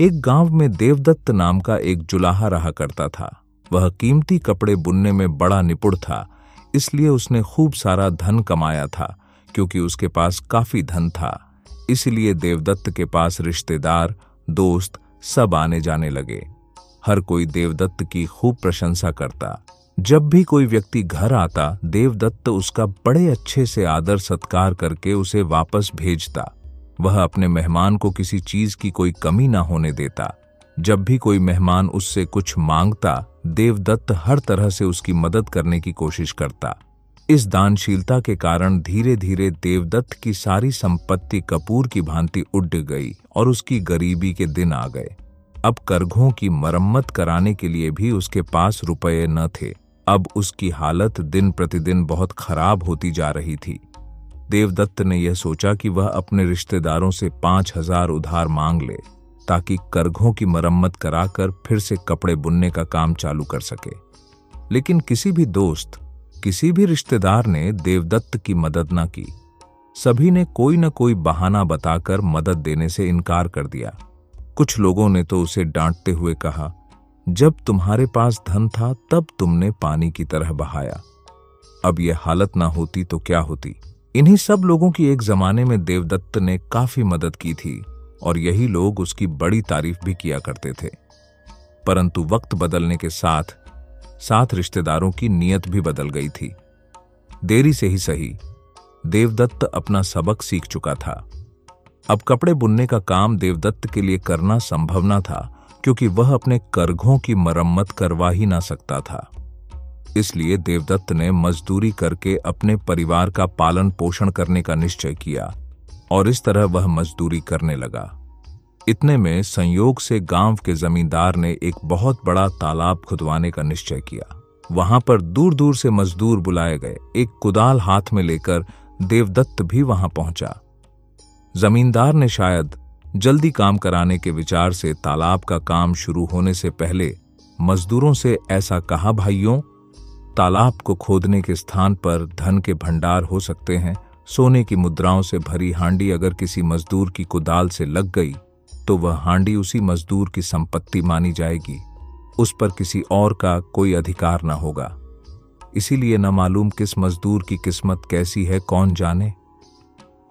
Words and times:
एक 0.00 0.20
गाँव 0.20 0.54
में 0.54 0.70
देवदत्त 0.72 1.30
नाम 1.30 1.60
का 1.60 1.76
एक 1.76 2.02
जुलाहा 2.02 2.48
रहा 2.48 2.70
करता 2.70 3.08
था। 3.08 3.42
वह 3.72 3.88
कीमती 3.90 4.38
कपड़े 4.38 4.76
बुनने 4.76 5.12
में 5.12 5.38
बड़ा 5.38 5.62
निपुण 5.62 5.96
था, 5.96 6.28
इसलिए 6.74 7.08
उसने 7.08 7.42
खूब 7.42 7.72
सारा 7.72 8.08
धन 8.10 8.38
कमाया 8.40 8.86
था, 8.86 9.18
क्योंकि 9.54 9.78
उसके 9.78 10.08
पास 10.08 10.38
काफ़ी 10.40 10.82
धन 10.82 11.10
था। 11.10 11.52
इसलिए 11.90 12.34
देवदत्त 12.34 12.90
के 12.90 13.04
पास 13.04 13.40
रिश्तेदार, 13.40 14.14
दोस्त 14.50 15.00
सब 15.22 15.54
आने 15.54 15.80
जाने 15.80 16.10
लगे। 16.10 16.46
हर 17.06 17.20
कोई 17.20 17.46
देवदत्त 17.46 18.06
की 18.12 18.24
खूब 18.26 18.56
प्रशंसा 18.56 19.10
करता। 19.10 19.64
जब 20.00 20.28
भी 20.28 20.44
कोई 20.44 20.66
व्यक्ति 20.66 21.02
घर 21.02 21.34
आता, 21.34 21.78
देवदत्त 21.84 22.48
उसका 22.48 22.86
बड़े 22.86 23.28
अच्छे 23.28 23.66
से 23.66 23.84
आदर 23.84 24.18
सत्कार 24.18 24.74
करके 24.74 25.14
उसे 25.14 25.42
वापस 25.42 25.90
भेजता। 25.94 26.54
वह 27.00 27.22
अपने 27.22 27.48
मेहमान 27.48 27.96
को 27.96 28.10
किसी 28.10 28.40
चीज़ 28.40 28.76
की 28.76 28.90
कोई 28.90 29.12
कमी 29.12 29.48
ना 29.48 29.60
होने 29.60 29.92
देता। 29.92 30.34
जब 30.80 31.04
भी 31.04 31.18
कोई 31.18 31.38
मेहमान 31.38 31.88
उससे 31.88 32.24
कुछ 32.24 32.54
माँगता, 32.58 33.26
देवदत्त 33.46 34.12
हर 34.12 34.38
तरह 34.38 34.68
से 34.68 34.84
उसकी 34.84 35.12
मदद 35.12 35.48
करने 35.48 35.80
की 35.80 35.92
कोशिश 35.92 36.32
करता। 36.32 36.78
इस 37.30 37.46
दानशीलता 37.46 38.20
के 38.20 38.36
कारण 38.36 38.80
धीरे 38.80 39.16
धीरे 39.16 39.50
देवदत्त 39.50 40.12
की 40.12 40.32
सारी 40.32 40.70
संपत्ति 40.70 41.40
कपूर 41.40 41.88
की 41.88 42.02
भांति 42.02 42.44
उड़ 42.54 42.66
गई 42.66 43.12
और 43.36 43.48
उसकी 43.48 43.80
गरीबी 43.80 44.34
के 44.34 44.46
दिन 44.46 44.72
आ 44.72 44.88
गए। 44.88 45.16
अब 45.64 45.76
करघों 45.88 46.30
की 46.30 46.48
मरम्मत 46.48 47.10
कराने 47.10 47.54
के 47.54 47.68
लिए 47.68 47.90
भी 47.90 48.10
उसके 48.10 48.42
पास 48.42 48.80
रुपये 48.84 49.26
न 49.26 49.48
थे। 49.48 49.74
अब 50.08 50.28
उसकी 50.36 50.70
हालत 50.70 51.20
दिन 51.20 51.50
प्रतिदिन 51.50 52.04
बहुत 52.04 52.32
खराब 52.32 52.84
होती 52.84 53.10
जा 53.10 53.30
रही 53.30 53.56
थी। 53.56 53.80
देवदत्त 54.50 55.00
ने 55.02 55.16
यह 55.16 55.34
सोचा 55.34 55.74
कि 55.74 55.88
वह 55.88 56.08
अपने 56.08 56.44
रिश्तेदारों 56.44 57.10
से 57.10 57.28
पाँच 57.42 57.72
हज़ार 57.76 58.08
उधार 58.08 58.48
मांग 58.48 58.82
ले, 58.82 58.96
ताकि 59.48 59.76
करघों 59.92 60.32
की 60.32 60.46
मरम्मत 60.46 60.96
कराकर 60.96 61.50
फिर 61.66 61.78
से 61.78 61.96
कपड़े 62.08 62.34
बुनने 62.36 62.70
का 62.70 62.84
काम 62.84 63.14
चालू 63.14 63.44
कर 63.44 63.60
सके। 63.60 63.90
लेकिन 64.72 65.00
किसी 65.00 65.32
भी 65.32 65.46
दोस्त, 65.46 65.98
किसी 66.44 66.70
भी 66.72 66.84
रिश्तेदार 66.84 67.46
ने 67.46 67.70
देवदत्त 67.72 68.36
की 68.36 68.54
मदद 68.54 68.88
न 68.92 69.06
की। 69.08 69.26
सभी 69.96 70.30
ने 70.30 70.44
कोई 70.44 70.76
न 70.76 70.88
कोई 70.90 71.14
बहाना 71.14 71.62
बताकर 71.64 72.20
मदद 72.20 72.58
देने 72.58 72.88
से 72.88 73.08
इनकार 73.08 73.48
कर 73.48 73.66
दिया। 73.66 73.96
कुछ 74.56 74.78
लोगों 74.78 75.08
ने 75.08 75.22
तो 75.22 75.40
उसे 75.42 75.64
डांटते 75.64 76.12
हुए 76.12 76.34
कहा, 76.34 76.72
जब 77.26 77.54
तुम्हारे 77.66 78.06
पास 78.06 78.40
धन 78.48 78.68
था, 78.68 78.92
तब 79.10 79.26
तुमने 79.38 79.70
पानी 79.82 80.10
की 80.10 80.24
तरह 80.24 80.52
बहाया। 80.52 81.00
अब 81.84 82.00
यह 82.00 82.18
हालत 82.20 82.56
ना 82.56 82.66
होती 82.66 83.04
तो 83.04 83.18
क्या 83.18 83.40
होती? 83.40 83.74
इन्हीं 84.18 84.36
सब 84.36 84.62
लोगों 84.64 84.90
की 84.90 85.06
एक 85.06 85.22
जमाने 85.22 85.64
में 85.64 85.84
देवदत्त 85.84 86.38
ने 86.38 86.58
काफ़ी 86.58 87.02
मदद 87.02 87.36
की 87.36 87.54
थी 87.54 87.84
और 88.22 88.38
यही 88.38 88.66
लोग 88.66 89.00
उसकी 89.00 89.26
बड़ी 89.26 89.62
तारीफ़ 89.62 89.98
भी 90.04 90.14
किया 90.14 90.38
करते 90.38 90.72
थे। 90.72 90.88
परंतु 91.86 92.24
वक्त 92.24 92.54
बदलने 92.54 92.96
के 92.96 93.10
साथ 93.10 93.42
साथ 94.20 94.46
रिश्तेदारों 94.54 95.10
की 95.10 95.28
नीयत 95.28 95.68
भी 95.68 95.80
बदल 95.80 96.10
गई 96.10 96.28
थी। 96.28 96.54
देरी 97.44 97.72
से 97.72 97.86
ही 97.86 97.98
सही, 97.98 98.36
देवदत्त 99.06 99.64
अपना 99.64 100.02
सबक 100.02 100.42
सीख 100.42 100.66
चुका 100.66 100.94
था। 100.94 101.28
अब 102.10 102.20
कपड़े 102.28 102.54
बुनने 102.54 102.86
का 102.86 102.98
काम 102.98 103.38
देवदत्त 103.38 103.92
के 103.92 104.02
लिए 104.02 104.18
करना 104.18 104.58
संभव 104.58 105.04
न 105.04 105.20
था, 105.20 105.66
क्योंकि 105.84 106.06
वह 106.06 106.34
अपने 106.34 106.60
करघों 106.74 107.18
की 107.18 107.34
मरम्मत 107.34 107.90
करवा 107.90 108.30
ही 108.30 108.46
ना 108.46 108.60
सकता 108.60 109.00
था। 109.00 109.30
इसलिए 110.16 110.56
देवदत्त 110.56 111.12
ने 111.12 111.30
मजदूरी 111.30 111.90
करके 111.90 112.36
अपने 112.36 112.76
परिवार 112.76 113.30
का 113.30 113.46
पालन 113.46 113.90
पोषण 113.90 114.30
करने 114.30 114.62
का 114.62 114.74
निश्चय 114.74 115.14
किया, 115.14 115.52
और 116.10 116.28
इस 116.28 116.42
तरह 116.44 116.64
वह 116.64 116.86
मजदूरी 116.86 117.40
करने 117.40 117.76
लगा। 117.76 118.14
इतने 118.88 119.16
में 119.16 119.42
संयोग 119.42 120.00
से 120.00 120.20
गाँव 120.20 120.56
के 120.56 120.74
जमींदार 120.74 121.36
ने 121.36 121.50
एक 121.62 121.74
बहुत 121.84 122.20
बड़ा 122.26 122.48
तालाब 122.48 123.00
खुदवाने 123.08 123.50
का 123.50 123.62
निश्चय 123.62 124.00
किया। 124.00 124.34
वहाँ 124.72 125.00
पर 125.00 125.22
दूर 125.22 125.54
दूर 125.54 125.76
से 125.76 125.90
मजदूर 125.90 126.40
बुलाए 126.40 126.78
गए। 126.78 126.96
एक 127.16 127.38
कुदाल 127.42 127.80
हाथ 127.80 128.12
में 128.12 128.22
लेकर 128.22 128.64
देवदत्त 129.02 129.62
भी 129.62 129.82
वहाँ 129.82 130.08
पहुँचा। 130.08 130.58
जमींदार 131.54 132.12
ने 132.12 132.28
शायद 132.28 132.76
जल्दी 133.16 133.50
काम 133.50 133.76
कराने 133.76 134.18
के 134.18 134.30
विचार 134.30 134.72
से 134.72 134.92
तालाब 134.94 135.40
का 135.40 135.58
काम 135.58 135.94
शुरू 135.94 136.24
होने 136.24 136.54
से 136.54 136.70
पहले 136.70 137.16
मजदूरों 137.60 138.12
से 138.12 138.36
ऐसा 138.50 138.80
कहा, 138.80 139.12
भाइयों 139.12 139.60
तालाब 140.36 140.80
को 140.80 140.94
खोदने 140.94 141.40
के 141.42 141.54
स्थान 141.54 141.94
पर 141.94 142.26
धन 142.34 142.58
के 142.58 142.74
भंडार 142.74 143.22
हो 143.22 143.40
सकते 143.40 143.76
हैं। 143.76 143.94
सोने 144.26 144.62
की 144.64 144.76
मुद्राओं 144.76 145.22
से 145.22 145.38
भरी 145.38 145.70
हांडी 145.72 146.10
अगर 146.10 146.34
किसी 146.34 146.62
मजदूर 146.62 147.10
की 147.10 147.24
कुदाल 147.24 147.68
से 147.68 147.86
लग 147.86 148.10
गई 148.12 148.34
तो 148.86 148.96
वह 148.96 149.14
हांडी 149.14 149.54
उसी 149.56 149.80
मजदूर 149.80 150.30
की 150.34 150.42
संपत्ति 150.42 151.02
मानी 151.02 151.32
जाएगी। 151.32 151.78
उस 152.38 152.54
पर 152.60 152.68
किसी 152.68 153.00
और 153.10 153.34
का 153.34 153.58
कोई 153.60 153.92
अधिकार 153.92 154.42
न 154.44 154.50
होगा। 154.50 154.94
इसीलिए 155.76 156.18
न 156.18 156.26
मालूम 156.26 156.70
किस 156.70 156.96
मजदूर 156.98 157.44
की 157.48 157.56
किस्मत 157.56 158.02
कैसी 158.10 158.44
है, 158.44 158.58
कौन 158.60 158.94
जाने। 158.94 159.32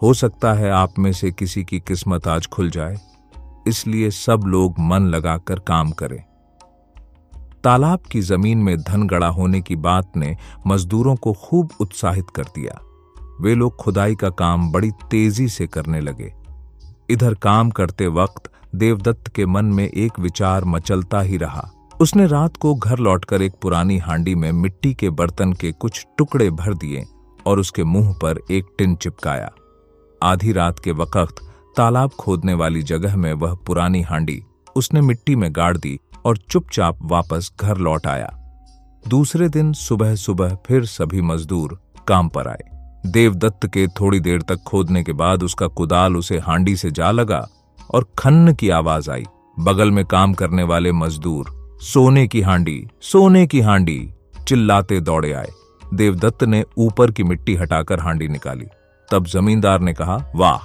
हो 0.02 0.14
सकता 0.14 0.54
है 0.54 0.72
आप 0.72 1.00
में 1.00 1.12
से 1.14 1.32
किसी 1.32 1.64
की 1.64 1.80
किस्मत 1.80 2.28
आज 2.28 2.48
खुल 2.48 2.70
जाए। 2.70 2.98
इसलिए 3.68 4.10
सब 4.12 4.44
लोग 4.46 4.80
मन 4.80 5.08
लगाकर 5.08 5.60
काम 5.60 5.92
करें। 5.92 6.24
तालाब 7.68 8.00
की 8.00 8.22
ज़मीन 8.22 8.58
में 8.58 8.78
धन 8.78 9.08
गड़ा 9.08 9.28
होने 9.28 9.62
की 9.62 9.76
बात 9.76 10.12
ने 10.18 10.38
मजदूरों 10.68 11.16
को 11.16 11.34
खूब 11.34 11.70
उत्साहित 11.80 12.30
कर 12.36 12.44
दिया। 12.44 12.80
वे 13.42 13.56
लोग 13.56 13.76
खुदाई 13.76 14.16
का 14.16 14.30
काम 14.30 14.72
बड़ी 14.72 14.92
तेज़ी 14.92 15.48
से 15.50 15.68
करने 15.68 16.02
लगे। 16.02 16.34
इधर 17.10 17.34
काम 17.34 17.70
करते 17.70 18.08
वक्त 18.08 18.52
देवदत्त 18.76 19.28
के 19.28 19.46
मन 19.46 19.66
में 19.66 19.88
एक 19.88 20.20
विचार 20.20 20.66
मचलता 20.66 21.22
ही 21.22 21.38
रहा। 21.38 21.72
उसने 22.02 22.28
रात 22.28 22.58
को 22.58 22.76
घर 22.76 22.98
लौटकर 22.98 23.42
एक 23.42 23.54
पुरानी 23.62 23.98
हांडी 23.98 24.36
में 24.36 24.52
मिट्टी 24.52 24.94
के 24.94 25.10
बर्तन 25.10 25.54
के 25.54 25.72
कुछ 25.72 26.06
टुकड़े 26.18 26.50
भर 26.50 26.74
दिए 26.74 27.06
और 27.46 27.60
उसके 27.60 27.84
मुँह 27.84 28.14
पर 28.14 28.40
एक 28.52 28.66
टिन 28.78 28.96
चिपकाया। 28.96 29.52
आधी 30.24 30.52
रात 30.52 30.80
के 30.80 30.92
वक्त 30.92 31.36
तालाब 31.78 32.10
खोदने 32.10 32.54
वाली 32.54 32.84
जगह 32.84 33.18
में 33.18 33.34
वह 33.34 33.56
पुरानी 33.56 34.02
हांडी 34.02 34.44
उसने 34.76 35.02
मिट्टी 35.02 35.36
में 35.36 35.56
गाड़ 35.56 35.78
दी 35.78 36.00
और 36.28 36.38
चुपचाप 36.38 37.00
वापस 37.02 37.52
घर 37.62 37.78
लौट 37.78 38.08
आया। 38.08 38.30
दूसरे 39.08 39.50
दिन 39.50 39.74
सुबह 39.74 40.16
सुबह 40.16 40.58
फिर 40.66 40.86
सभी 40.86 41.22
मजदूर 41.22 41.82
काम 42.08 42.30
पर 42.30 42.48
आए। 42.48 42.64
देवदत्त 43.06 43.68
के 43.68 43.88
थोड़ी 43.88 44.20
देर 44.20 44.42
तक 44.42 44.56
खोदने 44.56 45.04
के 45.04 45.14
बाद 45.14 45.44
उसका 45.44 45.68
कुदाल 45.68 46.18
उसे 46.18 46.40
हांडी 46.40 46.76
से 46.76 46.92
जा 46.92 47.12
लगा 47.12 47.48
और 47.92 48.06
खन्न 48.18 48.54
की 48.54 48.70
आवाज़ 48.70 49.12
आई। 49.12 49.26
बगल 49.60 49.92
में 49.92 50.06
काम 50.06 50.34
करने 50.34 50.64
वाले 50.64 50.92
मजदूर, 50.92 51.78
सोने 51.82 52.28
की 52.28 52.42
हांडी, 52.42 52.88
सोने 53.02 53.48
की 53.48 53.62
हांडी, 53.62 54.12
चिल्लाते 54.48 55.02
दौड़े 55.02 55.34
आए। 55.34 55.50
देवदत्त 55.94 56.44
ने 56.44 56.64
ऊपर 56.78 57.12
की 57.12 57.24
मिट्टी 57.24 57.56
हटाकर 57.56 58.00
हांडी 58.00 58.28
निकाली। 58.28 58.66
तब 59.12 59.26
जमींदार 59.26 59.80
ने 59.80 59.94
कहा, 59.94 60.32
वाह, 60.36 60.60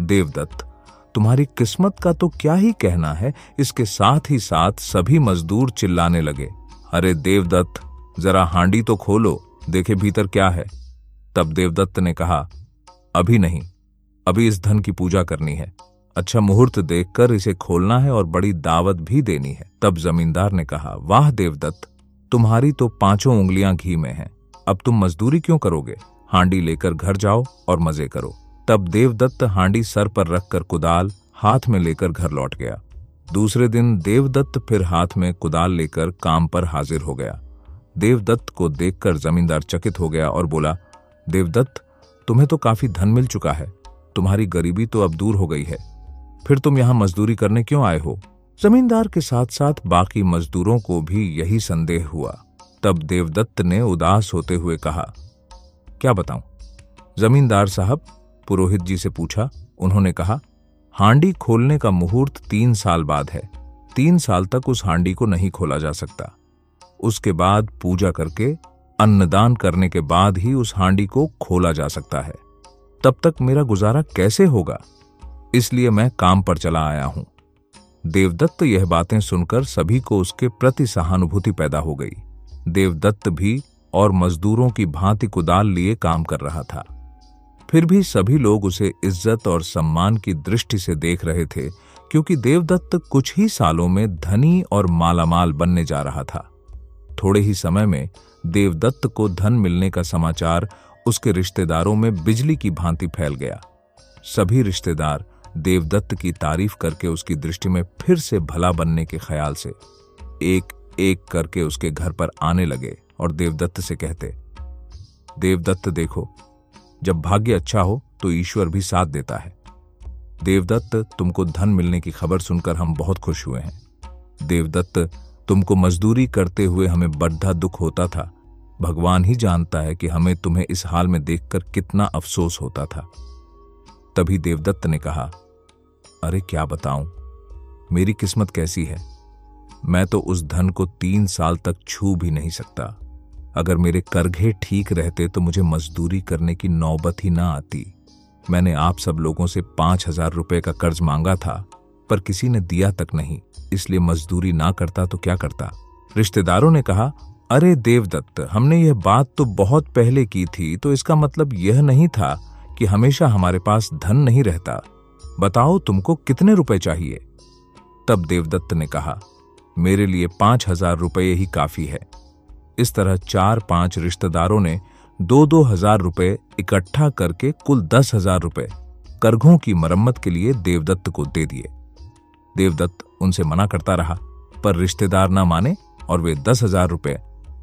देवदत्त 0.00 0.73
तुम्हारी 1.14 1.44
किस्मत 1.44 1.96
का 2.02 2.12
तो 2.12 2.28
क्या 2.28 2.54
ही 2.54 2.72
कहना 2.72 3.12
है? 3.12 3.34
इसके 3.58 3.84
साथ 3.84 4.20
ही 4.30 4.38
साथ 4.38 4.72
सभी 4.72 5.18
मजदूर 5.18 5.70
चिल्लाने 5.70 6.20
लगे। 6.20 6.48
अरे 6.92 7.14
देवदत्त, 7.14 7.80
जरा 8.20 8.44
हांडी 8.44 8.82
तो 8.82 8.96
खोलो, 8.96 9.60
देखे 9.70 9.94
भीतर 9.94 10.26
क्या 10.26 10.50
है। 10.50 10.64
तब 11.36 11.52
देवदत्त 11.52 11.98
ने 11.98 12.12
कहा, 12.12 12.48
अभी 13.16 13.38
नहीं, 13.38 13.62
अभी 14.28 14.48
इस 14.48 14.62
धन 14.62 14.78
की 14.78 14.92
पूजा 14.92 15.22
करनी 15.22 15.54
है। 15.54 15.72
अच्छा 16.16 16.40
मुहूर्त 16.40 16.78
देखकर 16.78 17.32
इसे 17.32 17.54
खोलना 17.54 17.98
है 17.98 18.10
और 18.10 18.24
बड़ी 18.24 18.52
दावत 18.52 18.96
भी 18.96 19.22
देनी 19.22 19.52
है। 19.52 19.70
तब 19.82 19.98
जमींदार 19.98 20.52
ने 20.52 20.64
कहा, 20.64 20.94
वाह 20.98 21.30
देवदत्त, 21.30 21.88
तुम्हारी 22.32 22.72
तो 22.72 22.88
पाँचों 22.88 23.40
उंगलियाँ 23.40 23.76
घी 23.76 23.96
में 23.96 24.12
हैं। 24.12 24.30
अब 24.68 24.78
तुम 24.84 25.04
मजदूरी 25.04 25.40
क्यों 25.40 25.58
करोगे? 25.58 25.96
हांडी 26.28 26.60
लेकर 26.60 26.94
घर 26.94 27.16
जाओ 27.16 27.44
और 27.68 27.78
मज़े 27.78 28.08
करो। 28.08 28.34
तब 28.68 28.88
देवदत्त 28.88 29.42
हांडी 29.42 29.82
सर 29.82 30.08
पर 30.08 30.26
रखकर 30.26 30.62
कुदाल 30.62 31.10
हाथ 31.34 31.68
में 31.68 31.78
लेकर 31.78 32.08
घर 32.08 32.30
लौट 32.30 32.54
गया। 32.54 32.80
दूसरे 33.32 33.68
दिन 33.68 33.98
देवदत्त 33.98 34.58
फिर 34.58 34.82
हाथ 34.82 35.06
में 35.16 35.34
कुदाल 35.34 35.72
लेकर 35.72 36.10
काम 36.10 36.46
पर 36.46 36.64
हाजिर 36.64 37.00
हो 37.00 37.14
गया। 37.14 37.40
देवदत्त 37.98 38.50
को 38.50 38.68
देखकर 38.68 39.16
जमींदार 39.16 39.62
चकित 39.62 40.00
हो 40.00 40.08
गया 40.08 40.28
और 40.28 40.46
बोला, 40.46 40.76
देवदत्त, 41.28 41.82
तुम्हें 42.28 42.48
तो 42.48 42.56
काफ़ी 42.56 42.88
धन 42.88 43.08
मिल 43.08 43.26
चुका 43.26 43.52
है। 43.52 43.72
तुम्हारी 44.16 44.46
गरीबी 44.46 44.86
तो 44.86 45.00
अब 45.00 45.14
दूर 45.14 45.36
हो 45.36 45.46
गई 45.46 45.64
है। 45.64 45.76
फिर 46.46 46.58
तुम 46.58 46.78
यहाँ 46.78 46.94
मजदूरी 46.94 47.36
करने 47.36 47.64
क्यों 47.64 47.84
आए 47.84 47.98
हो? 47.98 48.20
जमींदार 48.60 49.08
के 49.08 49.20
साथ 49.20 49.46
साथ 49.46 49.74
बाकी 49.86 50.22
मजदूरों 50.22 50.78
को 50.78 51.00
भी 51.02 51.28
यही 51.40 51.60
संदेह 51.60 52.06
हुआ। 52.06 52.36
तब 52.82 52.98
देवदत्त 52.98 53.60
ने 53.60 53.80
उदास 53.80 54.30
होते 54.34 54.54
हुए 54.54 54.76
कहा, 54.76 55.12
क्या 56.00 56.12
बताऊँ? 56.12 56.42
जमींदार 57.18 57.68
साहब 57.68 58.00
पुरोहित 58.48 58.82
जी 58.82 58.96
से 58.96 59.08
पूछा। 59.08 59.50
उन्होंने 59.78 60.12
कहा, 60.12 60.40
हांडी 60.92 61.32
खोलने 61.32 61.78
का 61.78 61.90
मुहूर्त 61.90 62.42
तीन 62.50 62.74
साल 62.74 63.04
बाद 63.04 63.30
है। 63.30 63.50
तीन 63.96 64.18
साल 64.18 64.46
तक 64.46 64.68
उस 64.68 64.84
हांडी 64.84 65.14
को 65.14 65.26
नहीं 65.26 65.50
खोला 65.50 65.78
जा 65.78 65.92
सकता। 65.92 66.36
उसके 67.00 67.32
बाद 67.32 67.70
पूजा 67.82 68.10
करके, 68.10 68.56
अन्नदान 69.00 69.54
करने 69.54 69.88
के 69.88 70.00
बाद 70.00 70.38
ही 70.38 70.54
उस 70.54 70.74
हांडी 70.76 71.06
को 71.06 71.30
खोला 71.40 71.72
जा 71.72 71.88
सकता 71.88 72.20
है। 72.20 72.34
तब 73.04 73.14
तक 73.24 73.34
मेरा 73.40 73.62
गुजारा 73.62 74.02
कैसे 74.02 74.44
होगा? 74.44 74.82
इसलिए 75.54 75.90
मैं 75.90 76.10
काम 76.18 76.42
पर 76.42 76.58
चला 76.58 76.86
आया 76.86 77.04
हूँ। 77.04 77.26
देवदत्त 78.06 78.62
यह 78.62 78.84
बातें 78.84 79.20
सुनकर 79.20 79.64
सभी 79.64 80.00
को 80.00 80.18
उसके 80.18 80.48
प्रति 80.48 80.86
सहानुभूति 80.86 81.52
पैदा 81.52 81.78
हो 81.78 81.94
गई। 81.94 82.10
देवदत्त 82.68 83.28
भी 83.28 83.62
और 83.94 84.12
मजदूरों 84.12 84.70
की 84.70 84.86
भांति 84.86 85.26
कुदाल 85.26 85.66
लिए 85.66 85.94
काम 85.94 86.24
कर 86.24 86.40
रहा 86.40 86.62
था। 86.62 86.93
फिर 87.70 87.84
भी 87.84 88.02
सभी 88.02 88.38
लोग 88.38 88.64
उसे 88.64 88.92
इज़्ज़त 89.04 89.46
और 89.48 89.62
सम्मान 89.62 90.16
की 90.16 90.34
दृष्टि 90.34 90.78
से 90.78 90.94
देख 90.94 91.24
रहे 91.24 91.46
थे, 91.46 91.68
क्योंकि 92.10 92.36
देवदत्त 92.36 92.96
कुछ 93.10 93.36
ही 93.36 93.48
सालों 93.48 93.88
में 93.88 94.16
धनी 94.16 94.62
और 94.72 94.86
मालामाल 94.86 95.52
बनने 95.52 95.84
जा 95.84 96.02
रहा 96.02 96.24
था। 96.24 96.48
थोड़े 97.22 97.40
ही 97.40 97.54
समय 97.54 97.86
में 97.86 98.08
देवदत्त 98.46 99.06
को 99.06 99.28
धन 99.28 99.52
मिलने 99.52 99.90
का 99.90 100.02
समाचार 100.02 100.68
उसके 101.06 101.32
रिश्तेदारों 101.32 101.94
में 101.94 102.24
बिजली 102.24 102.56
की 102.56 102.70
भांति 102.70 103.06
फैल 103.06 103.34
गया। 103.34 103.60
सभी 104.26 104.62
रिश्तेदार 104.62 105.24
देवदत्त 105.56 106.14
की 106.14 106.32
तारीफ़ 106.32 106.76
करके 106.80 107.08
उसकी 107.08 107.34
दृष्टि 107.34 107.68
में 107.68 107.82
फिर 108.02 108.18
से 108.18 108.38
भला 108.42 108.70
बनने 108.72 109.04
के 109.06 109.18
ख्याल 109.18 109.54
से 109.54 109.72
एक 110.44 110.72
एक 111.00 111.24
करके 111.24 111.62
उसके 111.62 111.90
घर 111.90 112.12
पर 112.12 112.30
आने 112.42 112.64
लगे 112.66 112.96
और 113.20 113.32
देवदत्त 113.32 113.80
से 113.80 113.96
कहते, 113.96 114.34
देवदत्त 115.38 115.88
देखो 115.88 116.28
जब 117.04 117.20
भाग्य 117.20 117.52
अच्छा 117.52 117.80
हो 117.80 118.02
तो 118.22 118.30
ईश्वर 118.30 118.68
भी 118.68 118.80
साथ 118.80 119.06
देता 119.06 119.36
है। 119.36 119.58
देवदत्त 120.44 121.08
तुमको 121.18 121.44
धन 121.44 121.68
मिलने 121.68 122.00
की 122.00 122.10
खबर 122.10 122.38
सुनकर 122.38 122.76
हम 122.76 122.94
बहुत 122.94 123.18
खुश 123.18 123.46
हुए 123.46 123.60
हैं। 123.60 123.82
देवदत्त, 124.42 125.10
तुमको 125.48 125.74
मजदूरी 125.74 126.26
करते 126.26 126.64
हुए 126.64 126.86
हमें 126.86 127.10
बड्ढा 127.10 127.52
दुख 127.52 127.80
होता 127.80 128.06
था। 128.06 128.32
भगवान 128.80 129.24
ही 129.24 129.36
जानता 129.36 129.80
है 129.80 129.96
कि 129.96 130.08
हमें 130.08 130.36
तुम्हें 130.36 130.64
इस 130.70 130.86
हाल 130.86 131.08
में 131.08 131.24
देखकर 131.24 131.58
कितना 131.58 132.04
अफसोस 132.04 132.58
होता 132.60 132.86
था। 132.86 133.10
तभी 134.16 134.38
देवदत्त 134.38 134.86
ने 134.86 134.98
कहा, 134.98 135.30
अरे, 136.24 136.40
क्या 136.40 136.64
बताऊँ? 136.64 137.12
मेरी 137.92 138.12
किस्मत 138.12 138.50
कैसी 138.50 138.84
है? 138.84 139.18
मैं 139.84 140.06
तो 140.06 140.20
उस 140.20 140.42
धन 140.42 140.70
को 140.70 140.86
तीन 140.86 141.26
साल 141.26 141.56
तक 141.56 141.76
छू 141.88 142.16
भी 142.16 142.30
नहीं 142.30 142.50
सकता। 142.50 143.00
अगर 143.56 143.76
मेरे 143.76 144.00
करघे 144.12 144.52
ठीक 144.62 144.92
रहते 144.92 145.28
तो 145.28 145.40
मुझे 145.40 145.62
मजदूरी 145.64 146.20
करने 146.22 146.54
की 146.54 146.68
नौबत 146.70 147.24
ही 147.24 147.30
ना 147.30 147.48
आती। 147.48 147.84
मैंने 148.44 148.72
आप 148.74 148.98
सब 148.98 149.18
लोगों 149.18 149.46
से 149.46 149.60
पाँच 149.78 150.06
हज़ार 150.08 150.32
रुपए 150.32 150.60
का 150.60 150.72
कर्ज 150.74 151.00
मांगा 151.02 151.34
था, 151.36 151.64
पर 152.10 152.20
किसी 152.20 152.48
ने 152.48 152.60
दिया 152.62 152.90
तक 152.92 153.14
नहीं, 153.14 153.40
इसलिए 153.72 154.00
मजदूरी 154.00 154.52
ना 154.52 154.70
करता 154.72 155.04
तो 155.06 155.18
क्या 155.18 155.36
करता? 155.36 155.70
रिश्तेदारों 156.10 156.70
ने 156.70 156.82
कहा, 156.82 157.12
अरे 157.50 157.74
देवदत्त, 157.76 158.40
हमने 158.50 158.76
यह 158.78 158.94
बात 158.96 159.30
तो 159.38 159.44
बहुत 159.54 159.88
पहले 159.94 160.24
की 160.26 160.44
थी 160.48 160.76
तो 160.76 160.92
इसका 160.92 161.14
मतलब 161.16 161.52
यह 161.54 161.80
नहीं 161.82 162.08
था 162.10 162.34
कि 162.78 162.84
हमेशा 162.86 163.26
हमारे 163.28 163.58
पास 163.60 163.90
धन 163.94 164.16
नहीं 164.18 164.42
रहता। 164.44 164.80
बताओ 165.40 165.78
तुमको 165.78 166.14
कितने 166.16 166.54
रुपए 166.54 166.78
चाहिए? 166.78 167.20
तब 168.08 168.24
देवदत्त 168.26 168.72
ने 168.74 168.86
कहा, 168.86 169.18
मेरे 169.76 170.06
लिए 170.06 170.26
पाँच 170.40 170.68
हज़ार 170.68 170.96
रुपये 170.98 171.32
ही 171.34 171.46
काफ़ी 171.54 171.84
है। 171.86 171.98
इस 172.78 172.94
तरह 172.94 173.16
चार 173.18 173.60
पाँच 173.60 173.98
रिश्तेदारों 173.98 174.60
ने 174.60 174.80
दो 175.20 175.44
दो 175.46 175.62
हज़ार 175.62 176.00
रुपये 176.00 176.36
इकट्ठा 176.60 177.08
करके 177.10 177.52
कुल 177.66 177.80
दस 177.84 178.14
हज़ार 178.14 178.40
रुपये 178.40 178.68
करघों 179.22 179.56
की 179.58 179.74
मरम्मत 179.74 180.18
के 180.18 180.30
लिए 180.30 180.52
देवदत्त 180.54 181.08
को 181.08 181.24
दे 181.26 181.44
दिए। 181.46 181.68
देवदत्त 182.54 183.04
उनसे 183.22 183.42
मना 183.42 183.66
करता 183.66 183.94
रहा, 183.94 184.16
पर 184.64 184.76
रिश्तेदार 184.76 185.28
ना 185.28 185.44
माने 185.44 185.74
और 186.08 186.20
वे 186.20 186.34
दस 186.38 186.62
हज़ार 186.62 186.88
रुपये 186.88 187.16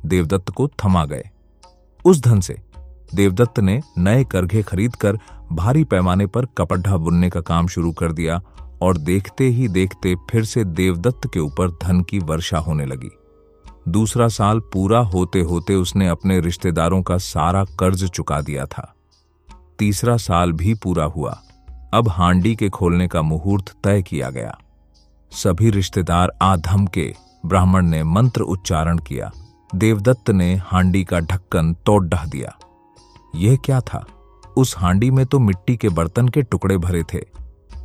देवदत्त 0.06 0.50
को 0.50 0.68
थमा 0.84 1.06
गए। 1.06 1.30
उस 2.06 2.22
धन 2.24 2.40
से 2.40 2.58
देवदत्त 3.16 3.60
ने 3.60 3.82
नए 3.98 4.24
करघे 4.24 4.62
खरीदकर 4.64 5.18
भारी 5.52 5.84
पैमाने 5.84 6.26
पर 6.28 6.46
कपड्ढा 6.58 6.98
बुनने 6.98 7.30
का 7.30 7.42
काम 7.42 7.68
शुरू 7.68 7.92
कर 7.92 8.12
दिया 8.12 8.42
और 8.82 8.98
देखते 9.00 9.48
ही 9.50 9.68
देखते 9.70 10.16
फिर 10.30 10.44
से 10.46 10.64
देवदत्त 10.66 11.28
के 11.34 11.40
ऊपर 11.40 11.72
धन 11.78 12.02
की 12.02 12.20
वर्षा 12.20 12.58
होने 12.60 12.86
लगी। 12.86 13.10
दूसरा 13.88 14.28
साल 14.28 14.60
पूरा 14.60 15.00
होते 15.00 15.42
होते 15.42 15.76
उसने 15.76 16.08
अपने 16.08 16.40
रिश्तेदारों 16.40 17.02
का 17.02 17.18
सारा 17.18 17.64
कर्ज 17.64 18.10
चुका 18.10 18.42
दिया 18.42 18.66
था। 18.66 18.94
तीसरा 19.80 20.18
साल 20.18 20.52
भी 20.52 20.74
पूरा 20.74 21.04
हुआ। 21.04 21.42
अब 21.94 22.10
हांडी 22.10 22.56
के 22.56 22.70
खोलने 22.70 23.08
का 23.08 23.22
मुहूर्त 23.22 23.76
तय 23.84 24.02
किया 24.02 24.30
गया। 24.30 24.60
सभी 25.32 25.70
रिश्तेदार 25.70 26.32
आधम 26.42 26.86
के 26.86 27.16
ब्राह्मण 27.46 27.86
ने 27.86 28.04
मंत्र 28.04 28.42
उच्चारण 28.42 28.98
किया। 28.98 29.32
देवदत्त 29.76 30.30
ने 30.30 30.56
हांडी 30.56 31.04
का 31.04 31.20
ढक्कन 31.20 31.74
तोड़ 31.74 32.06
डह 32.06 32.26
दिया। 32.26 32.58
यह 33.36 33.56
क्या 33.56 33.82
था? 33.82 34.06
उस 34.58 34.78
हांडी 34.78 35.12
में 35.12 35.26
तो 35.26 35.40
मिट्टी 35.40 35.78
के 35.78 35.90
बर्तन 35.90 36.28
के 36.28 36.42
टुकड़े 36.42 36.78
भरे 36.78 37.04
थे। 37.04 37.20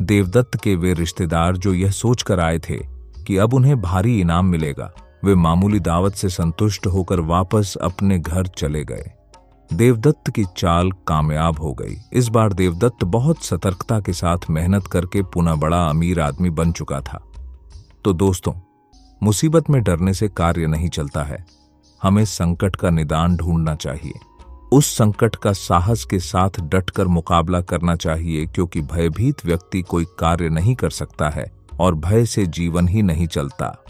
देवदत्त 0.01 0.63
के 0.63 0.75
वे 0.75 0.95
रिश्तेदार 0.95 1.57
जो 1.57 1.75
यह 1.75 1.91
सोचकर 1.91 2.41
आए 2.41 2.59
थे 2.59 2.77
कि 3.27 3.37
अब 3.37 3.55
उन्हें 3.55 3.83
भारी 3.83 4.21
इनाम 4.21 4.47
मिलेगा। 4.47 4.93
वे 5.27 5.35
मामूली 5.35 5.81
दावत 5.81 6.15
से 6.15 6.29
संतुष्ट 6.29 6.87
होकर 6.87 7.21
वापस 7.21 7.77
अपने 7.83 8.19
घर 8.19 8.47
चले 8.47 8.85
गए। 8.85 9.11
देवदत्त 9.73 10.31
की 10.31 10.45
चाल 10.57 10.93
कामयाब 10.93 11.59
हो 11.59 11.73
गई। 11.73 11.97
इस 12.13 12.29
बार 12.29 12.53
देवदत्त 12.53 13.05
बहुत 13.05 13.45
सतर्कता 13.45 14.01
के 14.01 14.13
साथ 14.13 14.39
मेहनत 14.51 14.87
करके 14.87 15.23
पुनः 15.23 15.55
बड़ा 15.55 15.87
अमीर 15.87 16.21
आदमी 16.21 16.51
बन 16.51 16.73
चुका 16.73 17.01
था। 17.01 17.33
तो 18.05 18.13
दोस्तों, 18.13 18.53
मुसीबत 19.23 19.71
में 19.71 19.83
डरने 19.83 20.15
से 20.15 20.29
कार्य 20.29 20.67
नहीं 20.67 20.89
चलता 20.89 21.23
है। 21.23 21.45
हमें 22.03 22.25
संकट 22.25 22.77
का 22.77 22.91
निदान 22.91 23.37
ढूंढना 23.37 23.75
चाहिए। 23.75 24.15
उस 24.73 24.97
संकट 24.97 25.37
का 25.37 25.53
साहस 25.53 26.05
के 26.05 26.19
साथ 26.19 26.51
डटकर 26.61 27.07
मुकाबला 27.07 27.61
करना 27.61 27.97
चाहिए 27.97 28.47
क्योंकि 28.47 28.81
भयभीत 28.81 29.47
व्यक्ति 29.47 29.83
कोई 29.83 30.05
कार्य 30.05 30.49
नहीं 30.49 30.75
कर 30.75 30.91
सकता 30.91 31.31
है 31.31 31.53
और 31.81 31.95
भय 31.95 32.27
से 32.27 32.47
जीवन 32.47 32.89
ही 32.89 33.03
नहीं 33.03 33.27
चलता। 33.27 33.83